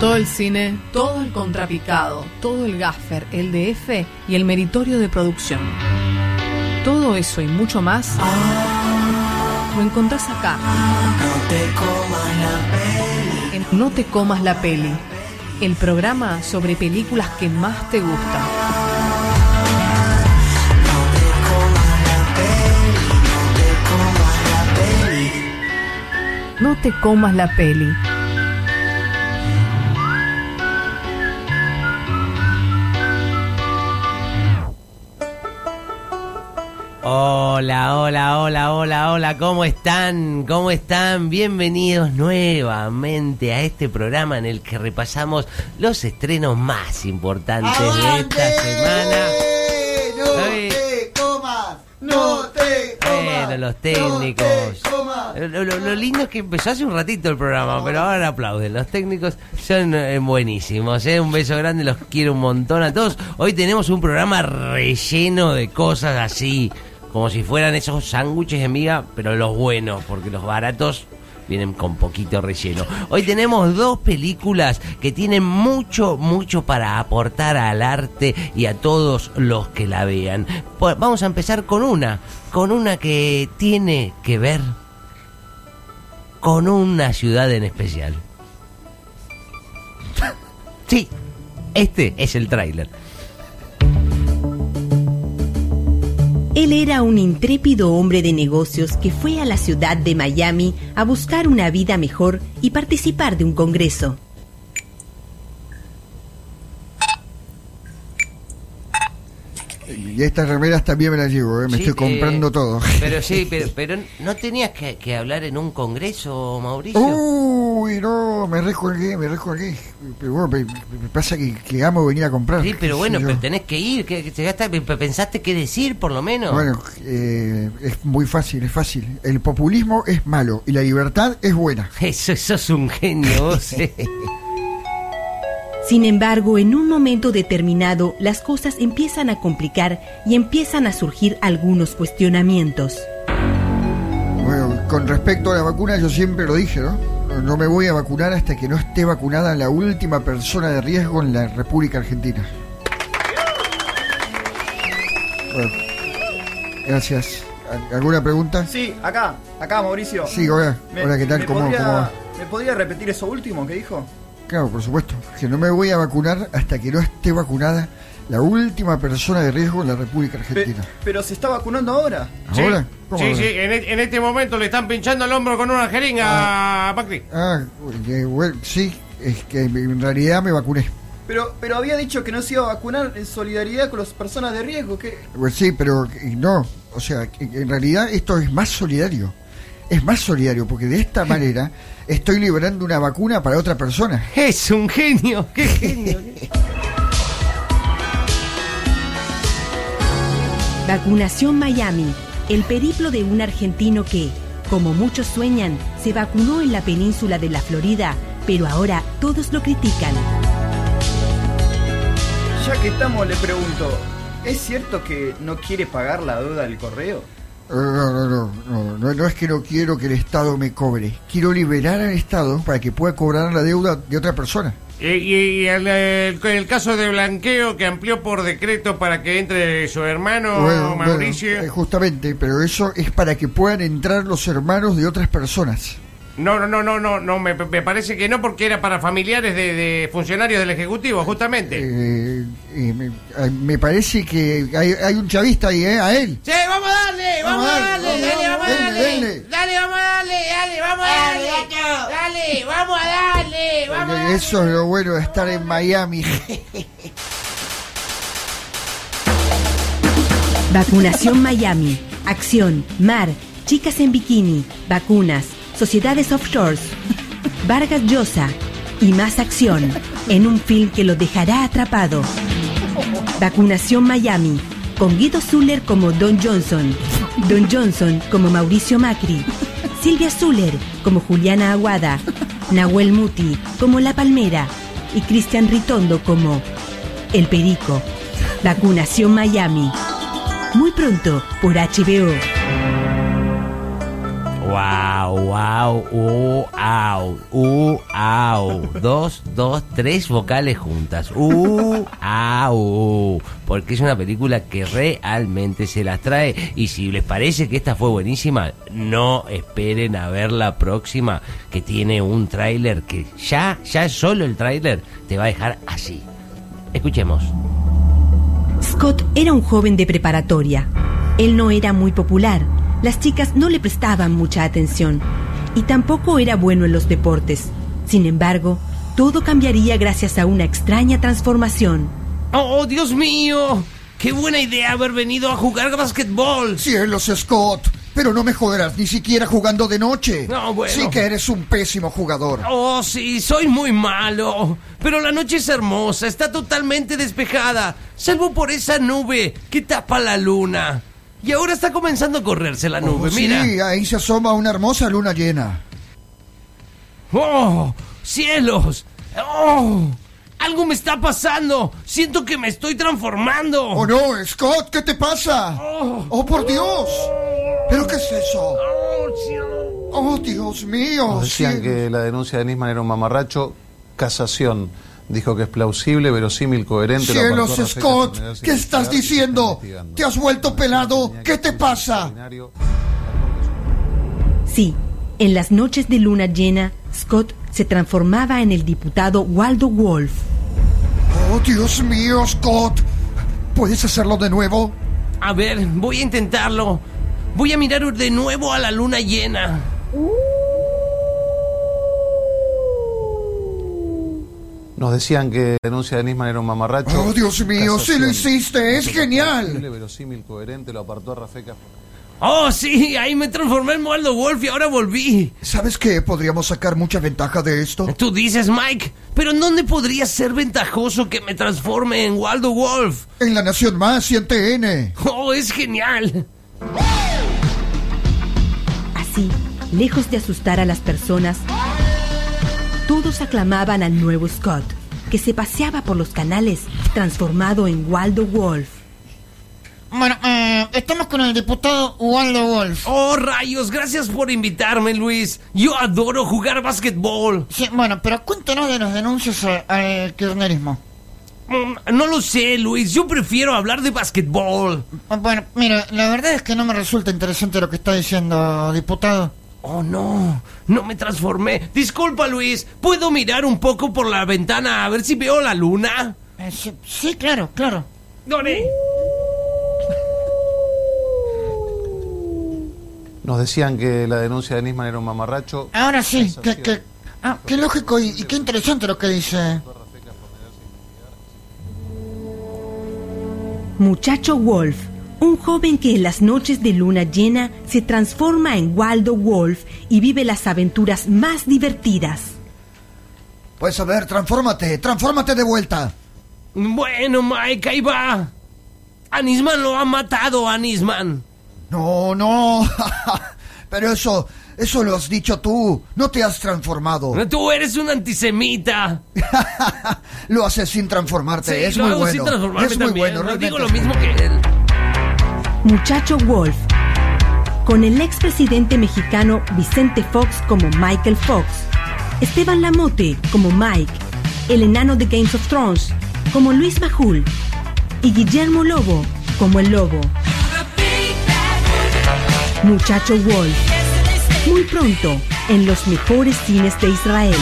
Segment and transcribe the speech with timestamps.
[0.00, 5.08] Todo el cine, todo el contrapicado, todo el gaffer, el DF y el meritorio de
[5.08, 5.58] producción.
[6.84, 8.16] Todo eso y mucho más
[9.74, 10.56] lo encontrás acá.
[13.52, 14.92] En No te comas la peli,
[15.60, 18.42] el programa sobre películas que más te gustan.
[26.60, 28.07] No te comas la peli.
[37.10, 40.44] Hola, hola, hola, hola, hola, ¿cómo están?
[40.46, 41.30] ¿Cómo están?
[41.30, 48.50] Bienvenidos nuevamente a este programa en el que repasamos los estrenos más importantes de esta
[48.60, 49.26] semana.
[50.18, 51.76] ¡No te comas!
[52.02, 53.46] ¡No te comas!
[53.46, 54.82] Bueno, los técnicos.
[55.38, 58.74] Lo lindo es que empezó hace un ratito el programa, pero ahora aplauden.
[58.74, 61.06] Los técnicos son eh, buenísimos.
[61.06, 61.20] ¿eh?
[61.20, 63.16] Un beso grande, los quiero un montón a todos.
[63.36, 66.72] Hoy tenemos un programa relleno de cosas así,
[67.12, 71.06] como si fueran esos sándwiches de miga, pero los buenos, porque los baratos
[71.48, 72.84] vienen con poquito relleno.
[73.08, 79.30] Hoy tenemos dos películas que tienen mucho, mucho para aportar al arte y a todos
[79.36, 80.46] los que la vean.
[80.78, 82.20] Pues vamos a empezar con una,
[82.52, 84.60] con una que tiene que ver
[86.40, 88.14] con una ciudad en especial.
[90.86, 91.08] Sí,
[91.74, 92.88] este es el tráiler.
[96.58, 101.04] Él era un intrépido hombre de negocios que fue a la ciudad de Miami a
[101.04, 104.16] buscar una vida mejor y participar de un congreso.
[110.18, 111.68] Y estas remeras también me las llevo, ¿eh?
[111.68, 112.80] me Sí, estoy comprando eh, todo.
[112.98, 117.00] Pero sí, pero, pero no tenías que, que hablar en un congreso, Mauricio.
[117.00, 119.76] Uy, no, me recolgué, me recolgué.
[120.18, 122.64] Pero bueno, me, me pasa que, que amo venir a comprar.
[122.64, 126.52] Sí, pero bueno, pero tenés que ir, que, que pensaste qué decir por lo menos.
[126.52, 129.20] Bueno, eh, es muy fácil, es fácil.
[129.22, 131.90] El populismo es malo y la libertad es buena.
[132.00, 133.94] Eso, eso es un genio, vos, eh.
[135.88, 141.38] Sin embargo, en un momento determinado, las cosas empiezan a complicar y empiezan a surgir
[141.40, 142.98] algunos cuestionamientos.
[144.44, 146.98] Bueno, con respecto a la vacuna, yo siempre lo dije, ¿no?
[147.42, 151.22] No- me voy a vacunar hasta que no esté vacunada la última persona de riesgo
[151.22, 152.44] en la República Argentina.
[155.54, 155.70] Bueno,
[156.86, 157.42] gracias.
[157.70, 158.66] ¿Al- ¿Alguna pregunta?
[158.66, 160.26] Sí, acá, acá Mauricio.
[160.26, 160.76] Sí, hola.
[160.94, 161.38] Me- Hola, ¿qué tal?
[161.40, 162.10] me ¿Cómo, podría- cómo va?
[162.38, 164.04] ¿Me podría repetir eso último que dijo?
[164.48, 165.14] Claro, por supuesto.
[165.38, 167.88] Que no me voy a vacunar hasta que no esté vacunada
[168.28, 170.84] la última persona de riesgo en la República Pe- Argentina.
[171.04, 172.28] pero se está vacunando ahora.
[172.48, 172.84] ¿Ahora?
[173.08, 173.36] ¿Cómo Sí, ahora?
[173.36, 176.92] sí, en, e- en este momento le están pinchando el hombro con una jeringa a
[176.94, 177.22] Macri.
[177.32, 177.60] Ah,
[178.08, 178.92] eh, bueno, sí,
[179.22, 180.86] es que en realidad me vacuné.
[181.26, 184.52] Pero, pero había dicho que no se iba a vacunar en solidaridad con las personas
[184.54, 184.98] de riesgo.
[184.98, 185.18] ¿qué?
[185.36, 186.66] Pues sí, pero no.
[186.94, 189.32] O sea, que- que en realidad esto es más solidario.
[189.90, 191.70] Es más solidario porque de esta manera
[192.06, 194.24] estoy liberando una vacuna para otra persona.
[194.34, 196.20] Es un genio, qué genio.
[200.86, 202.14] Vacunación Miami,
[202.48, 204.30] el periplo de un argentino que,
[204.70, 208.14] como muchos sueñan, se vacunó en la península de la Florida,
[208.46, 210.14] pero ahora todos lo critican.
[212.66, 213.98] Ya que estamos, le pregunto:
[214.46, 217.22] ¿es cierto que no quiere pagar la deuda del correo?
[217.68, 218.52] No, no, no,
[218.98, 221.12] no, no, es que no quiero que el Estado me cobre.
[221.30, 224.74] Quiero liberar al Estado para que pueda cobrar la deuda de otra persona.
[225.00, 229.38] Y, y- y el, el- el caso de blanqueo que amplió por decreto para que
[229.38, 231.60] entre su hermano Bueno, Mauricio.
[231.62, 235.96] eh, justamente, pero eso es para que puedan entrar los hermanos de otras personas.
[236.38, 239.56] No, no, no, no, no, no me, me parece que no porque era para familiares
[239.56, 241.80] de, de funcionarios del Ejecutivo, justamente.
[241.80, 242.44] Eh,
[242.76, 245.98] eh, me, eh, me parece que hay, hay un chavista ahí, ¿eh?
[245.98, 246.38] A él.
[246.42, 249.00] Sí, vamos a darle, vamos, a darle, vamos, dale, vamos a darle.
[249.00, 249.40] denle.
[249.48, 251.48] Dale, vamos a darle, dale, vamos a darle.
[252.08, 254.36] Dale, vamos a darle, vamos a darle.
[254.36, 256.22] Eso es lo bueno de estar en Miami.
[260.72, 263.28] Vacunación Miami, acción, mar,
[263.64, 265.46] chicas en bikini, vacunas,
[265.78, 266.80] sociedades offshores,
[267.68, 268.48] Vargas Llosa
[269.00, 269.88] y más acción
[270.28, 272.22] en un film que lo dejará atrapado.
[273.40, 274.58] Vacunación Miami,
[274.98, 276.92] con Guido Zuller como Don Johnson,
[277.48, 279.44] Don Johnson como Mauricio Macri,
[280.02, 282.18] Silvia Zuller como Juliana Aguada,
[282.72, 284.66] Nahuel Muti como La Palmera
[285.14, 286.60] y Cristian Ritondo como
[287.32, 288.02] El Perico.
[288.64, 289.90] Vacunación Miami.
[290.74, 292.34] Muy pronto por HBO.
[294.78, 295.50] Wow,
[296.12, 298.92] u, au, u, au.
[299.02, 301.32] Dos, dos, tres vocales juntas.
[302.20, 303.42] Au.
[303.66, 306.54] Porque es una película que realmente se las trae.
[306.76, 311.80] Y si les parece que esta fue buenísima, no esperen a ver la próxima, que
[311.80, 316.22] tiene un tráiler que ya, ya solo el tráiler te va a dejar así.
[316.92, 317.42] Escuchemos.
[318.80, 320.86] Scott era un joven de preparatoria.
[321.36, 322.77] Él no era muy popular.
[323.02, 325.20] Las chicas no le prestaban mucha atención.
[325.76, 327.66] Y tampoco era bueno en los deportes.
[328.06, 328.78] Sin embargo,
[329.16, 332.08] todo cambiaría gracias a una extraña transformación.
[332.52, 333.84] ¡Oh, Dios mío!
[334.18, 336.76] ¡Qué buena idea haber venido a jugar basquetbol!
[336.78, 337.88] Cielos, Scott.
[338.14, 340.48] Pero no me joderás ni siquiera jugando de noche.
[340.48, 340.92] No, bueno.
[340.92, 342.60] Sí que eres un pésimo jugador.
[342.68, 344.76] Oh, sí, soy muy malo.
[345.00, 350.36] Pero la noche es hermosa, está totalmente despejada, salvo por esa nube que tapa la
[350.36, 351.00] luna.
[351.42, 353.64] Y ahora está comenzando a correrse la nube, Oh, mira.
[353.64, 355.80] Sí, ahí se asoma una hermosa luna llena.
[357.32, 357.94] ¡Oh!
[358.22, 359.04] ¡Cielos!
[359.36, 360.02] ¡Oh!
[360.58, 361.92] Algo me está pasando.
[362.04, 363.86] Siento que me estoy transformando.
[363.90, 365.78] Oh no, Scott, ¿qué te pasa?
[365.80, 366.26] Oh.
[366.30, 367.08] Oh, por Dios.
[367.88, 368.60] ¿Pero qué es eso?
[368.60, 370.08] Oh, cielo.
[370.10, 371.26] Oh, Dios mío.
[371.28, 371.88] Nos decían cielos.
[372.04, 373.74] que la denuncia de Nisman era un mamarracho.
[374.16, 374.90] Casación.
[375.28, 377.34] Dijo que es plausible, verosímil, coherente.
[377.34, 379.80] lo Cielos, Scott, ¿qué estás diciendo?
[380.14, 381.34] ¿Te has vuelto pelado?
[381.44, 382.32] ¿Qué te pasa?
[384.66, 384.94] Sí,
[385.38, 390.32] en las noches de luna llena, Scott se transformaba en el diputado Waldo Wolf.
[391.52, 393.02] Oh, Dios mío, Scott.
[393.74, 394.92] ¿Puedes hacerlo de nuevo?
[395.40, 397.00] A ver, voy a intentarlo.
[397.54, 399.80] Voy a mirar de nuevo a la luna llena.
[404.98, 407.22] Nos decían que la denuncia de Nisman era un mamarracho.
[407.22, 408.30] Oh, Dios mío, sí lo Casación.
[408.30, 409.64] hiciste, es genial.
[409.66, 411.74] plausible, verosímil, coherente, lo apartó a Rafeca.
[412.40, 415.52] Oh, sí, ahí me transformé en Waldo Wolf y ahora volví.
[415.60, 416.22] ¿Sabes qué?
[416.22, 418.06] Podríamos sacar mucha ventaja de esto.
[418.16, 423.26] Tú dices, Mike, pero ¿en dónde podría ser ventajoso que me transforme en Waldo Wolf?
[423.40, 425.14] En la Nación Más y en TN.
[425.26, 426.46] Oh, es genial.
[429.14, 429.48] Así,
[429.92, 431.58] lejos de asustar a las personas,
[433.08, 434.84] todos aclamaban al nuevo Scott,
[435.30, 436.82] que se paseaba por los canales
[437.14, 438.88] transformado en Waldo Wolf.
[440.10, 443.04] Bueno, eh, estamos con el diputado Waldo Wolf.
[443.06, 445.60] Oh, rayos, gracias por invitarme, Luis.
[445.74, 447.66] Yo adoro jugar básquetbol.
[447.70, 450.98] Sí, bueno, pero cuéntanos de las denuncias a- al kirchnerismo.
[451.68, 455.04] Mm, No lo sé, Luis, yo prefiero hablar de básquetbol.
[455.40, 459.52] Bueno, mira, la verdad es que no me resulta interesante lo que está diciendo, diputado.
[459.82, 461.88] Oh, no, no me transformé.
[461.94, 466.34] Disculpa, Luis, ¿puedo mirar un poco por la ventana a ver si veo la luna?
[466.58, 468.04] Eh, sí, sí, claro, claro.
[468.44, 468.84] Dore.
[473.44, 475.88] Nos decían que la denuncia de Nisman era un mamarracho.
[475.92, 477.02] Ahora sí, que, que-
[477.42, 479.80] ah, qué lógico y, y qué interesante lo que dice.
[483.98, 484.96] Muchacho Wolf,
[485.40, 490.20] un joven que en las noches de luna llena se transforma en Waldo Wolf y
[490.20, 492.40] vive las aventuras más divertidas.
[493.78, 496.12] Pues a ver, transfórmate, transfórmate de vuelta.
[496.74, 498.48] Bueno, Mike, ahí va.
[499.30, 501.42] Anisman lo ha matado, Anisman.
[501.90, 502.88] No, no.
[503.90, 504.46] Pero eso,
[504.76, 506.02] eso lo has dicho tú.
[506.16, 507.34] No te has transformado.
[507.48, 509.22] Tú eres un antisemita.
[510.48, 511.78] lo haces sin transformarte.
[511.78, 512.50] Sí, es lo muy hago sin bueno.
[512.50, 513.34] transformarme Es muy también.
[513.34, 513.42] bueno.
[513.50, 514.60] No digo realmente lo es mismo que él.
[515.84, 516.74] Muchacho Wolf,
[517.84, 521.66] con el expresidente mexicano Vicente Fox como Michael Fox,
[522.40, 524.12] Esteban Lamote como Mike,
[524.68, 526.12] el enano de Games of Thrones
[526.52, 527.44] como Luis Majul
[528.22, 529.24] y Guillermo Lobo
[529.58, 530.20] como el Lobo.
[532.82, 533.76] Muchacho Wolf,
[534.66, 537.56] muy pronto en los mejores cines de Israel.